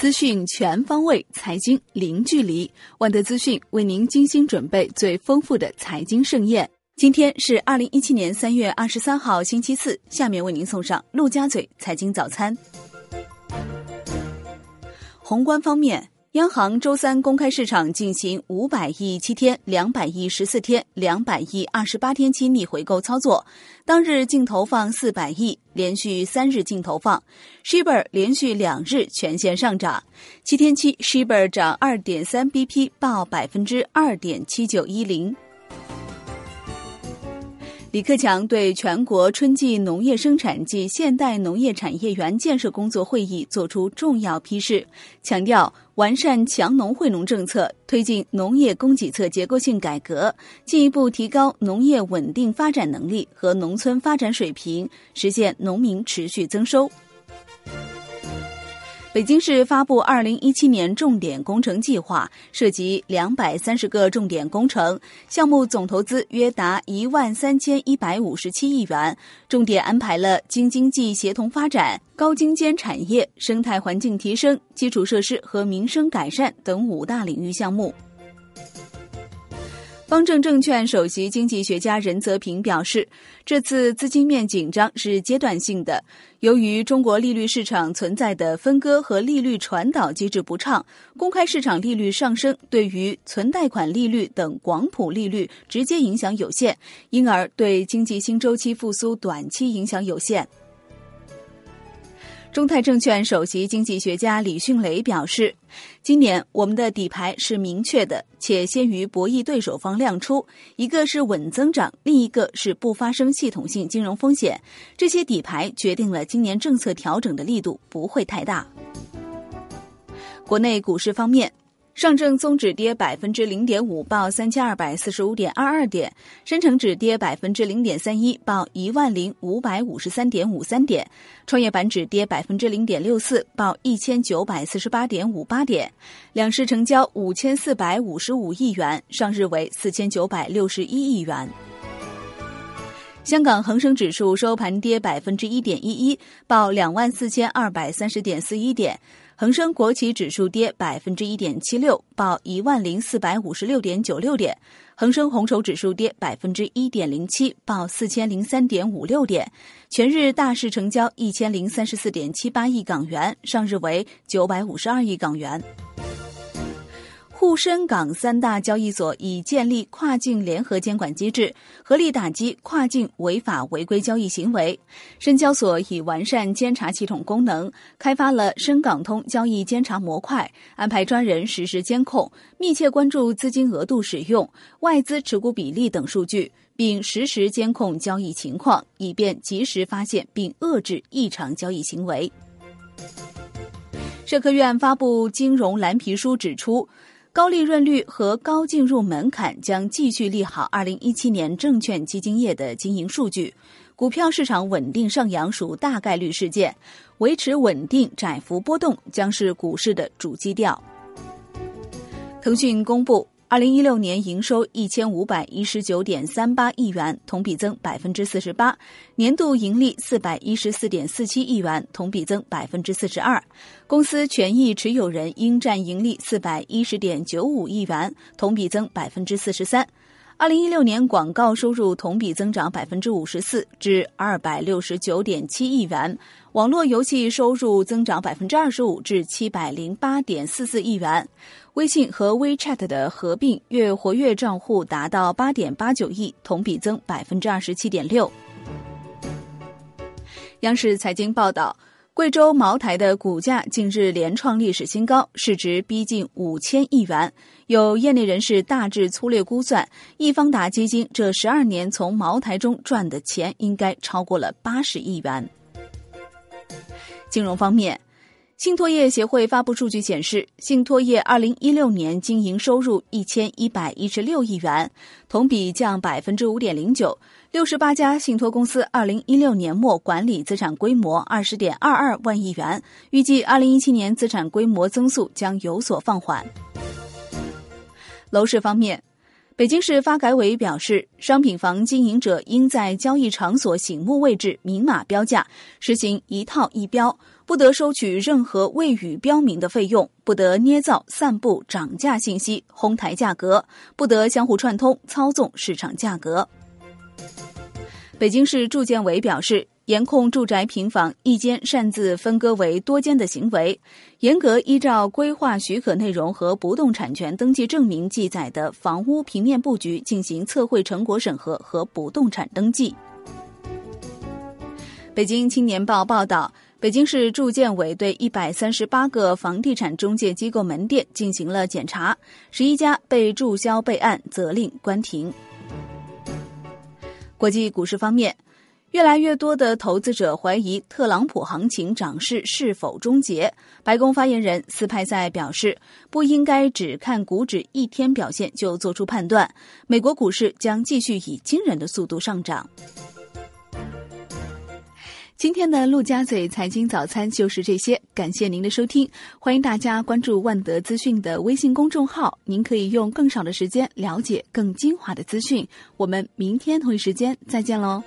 [0.00, 2.70] 资讯全方位，财经零距离。
[3.00, 6.66] 万德资讯为您精心准备最丰富的财经盛宴。
[6.96, 10.00] 今天是二零一七年三月二十三号，星期四。
[10.08, 12.56] 下面为您送上陆家嘴财经早餐。
[15.18, 16.09] 宏观方面。
[16.34, 23.44] 央行周三公开市场进行五百亿七天、两百亿十四天、两百亿二十八天期逆回购操作，
[23.84, 27.20] 当日净投放四百亿，连续三日净投放。
[27.64, 30.04] Shibor 连续两日全线上涨，
[30.44, 35.34] 七天期 Shibor 涨二点三 BP，报百分之二点七九一零。
[37.92, 44.86] 李克强对全国春季农业生产及现代农业产业园建设工作会议作出重要批示，
[45.24, 50.32] 强调完善强农惠农政策，推进农业供给侧结构性改革，
[50.64, 56.88] 进一步提高农业稳定发展能力和农村发展水平，实现农民持续增收。
[59.12, 69.18] 北京市发布二零一七年重点工程计划，涉及两百三十个重点工程项目，总投资约达一万三千一百五十七亿元，
[69.48, 77.92] 重点安排了京津冀协同发展、高精尖产业、生态环境提升、基础设施和民生改善等五大领域项目。
[80.10, 83.06] 方正证券首席经济学家任泽平表示，
[83.46, 86.02] 这次资金面紧张是阶段性的。
[86.40, 90.84] 由于中国利率市场存在的分割和利率传导机制不畅，
[91.16, 96.76] 公开市场利率上升对于存贷款利率等广谱利率直接影响有限，
[97.10, 100.48] 因而对经济新周期复苏短期影响有限。
[102.52, 105.54] 中泰证券首席经济学家李迅雷表示，
[106.02, 110.44] 今年我们的底牌是明确的，且先于博弈对手方亮出。
[110.74, 114.60] 一个是稳增长，另一个是不发生系统性金融风险。
[114.96, 118.66] 这些底牌决定了今年政策调整的力度不会太大。
[120.44, 121.52] 国内股市方面。
[121.94, 126.08] 上证综指跌百分之零点五，报三千二百四十五点二二点；
[126.44, 131.04] 深成指跌百分之零点三一，报一万零五百五十三点五三点；
[131.46, 135.92] 创业板指跌百分之零点六四，报一千九百四十八点五八点。
[136.32, 141.48] 两市成交五千四百五十五亿元，上日为四千九百六十一亿元。
[143.24, 148.98] 香港恒生指数收盘跌百分之一点一一，报两万四千二百三十点四一点。
[149.40, 154.52] 恒生国企指数跌百分之一点七六，报一万零四百五十六点九六点；
[154.94, 159.50] 恒生红筹指数跌百分之一点零七，报四千零三点五六点。
[159.88, 165.58] 全日大市成交一千零三十四点七八亿港元，上日为九百五十二亿港元。
[167.40, 174.78] 沪深港三大交易所已建立跨境联合监管机制，合力打击跨境违法违规交易行为。
[175.18, 184.46] 深交所已完善监察系统功能，开发了深港通交易监察模块，安排专人实时监控，密切关注资金额度使用、
[184.80, 192.30] 外资持股比例等数据，并实时监控交易情况，以便及时发现并遏制异常交易行为。
[194.26, 196.86] 社科院发布金融蓝皮书指出。
[197.32, 203.54] 高利润率和高进入门槛将继续利好二零一七年证券基金业的经营数据，
[203.94, 206.74] 股票市场稳定上扬属大概率事件，
[207.18, 210.82] 维持稳定窄幅波动将是股市的主基调。
[212.42, 213.26] 腾讯公布。
[213.50, 218.72] 二零一六年营收一千五百一十九点三八亿元，同比增百分之四十八；
[219.16, 223.42] 年度盈利四百一十四点四七亿元，同比增百分之四十二。
[223.88, 229.84] 公司权益持有人应占盈利四百一十点九五亿元，同比增百分之四十三。
[230.36, 236.16] 二零一六年广告收入同比增长百分之五十四，至二百六十九点七亿元；
[236.52, 241.28] 网络游戏收入增长百分之二十五，至七百零八点四四亿元。
[241.74, 248.30] 微信和 WeChat 的合并月活跃账户达到八点八九亿，同比增百分之二十七点六。
[250.60, 251.76] 央视财经报道。
[252.12, 257.32] 贵州茅台的股价近日连创历史新高，市值逼近五千亿元。
[257.68, 259.88] 有业内人士大致粗略估算，
[260.18, 265.48] 易方达基金这十二年从茅台中赚的钱应该超过了八十亿元。
[267.30, 267.98] 金融方面。
[268.60, 274.90] 信托业协会发布数据显示，信托业二零一六年经营收入一千一百一十六亿元，
[275.30, 277.16] 同比降百分之五点零九。
[277.52, 286.44] 六十八家信托公司二零一六年末管理资产规模二十点二二万亿元，预计二零一七年资产规模增速将有所放缓。
[288.28, 289.02] 楼市方面。
[289.56, 295.46] 北京市发改委表示，商品房经营者应在交易场所醒目位置明码标价，
[295.80, 297.14] 实行一套一标，
[297.50, 303.64] 不得收取任何未予标明的费用，不得捏造、散布涨价信息、哄抬价格，
[303.96, 306.48] 不得相互串通操纵市场价格。
[308.20, 309.66] 北京市住建委表示。
[309.86, 313.80] 严控住宅平房一间擅自分割为多间的行为，
[314.20, 322.94] 严格依照规划许可内容和不动产权登记证明记载的房屋平面布局进行测绘成果审核和不动产登记。
[325.12, 332.16] 北京青年报报道，北京市住建委对一百三十八个房地产中介机构门店进行了检查，
[332.50, 335.30] 十一家被注销备案，责令关停。
[337.36, 338.34] 国际股市方面。
[338.92, 343.54] 越来越多的投资者怀疑特朗普行情涨势是否终结。
[343.84, 345.78] 白宫发言人斯派塞表示，
[346.10, 349.48] 不应该只看股指一天表现就做出判断。
[349.86, 352.68] 美国股市将继续以惊人的速度上涨。
[355.40, 359.08] 今天的陆家嘴财经早餐就是这些，感谢您的收听，
[359.38, 365.66] 欢迎大家关注万德资讯的微信公众号，您可以用更少的时间了解更精华的资讯。
[365.96, 368.02] 我们明天同一时间再见喽。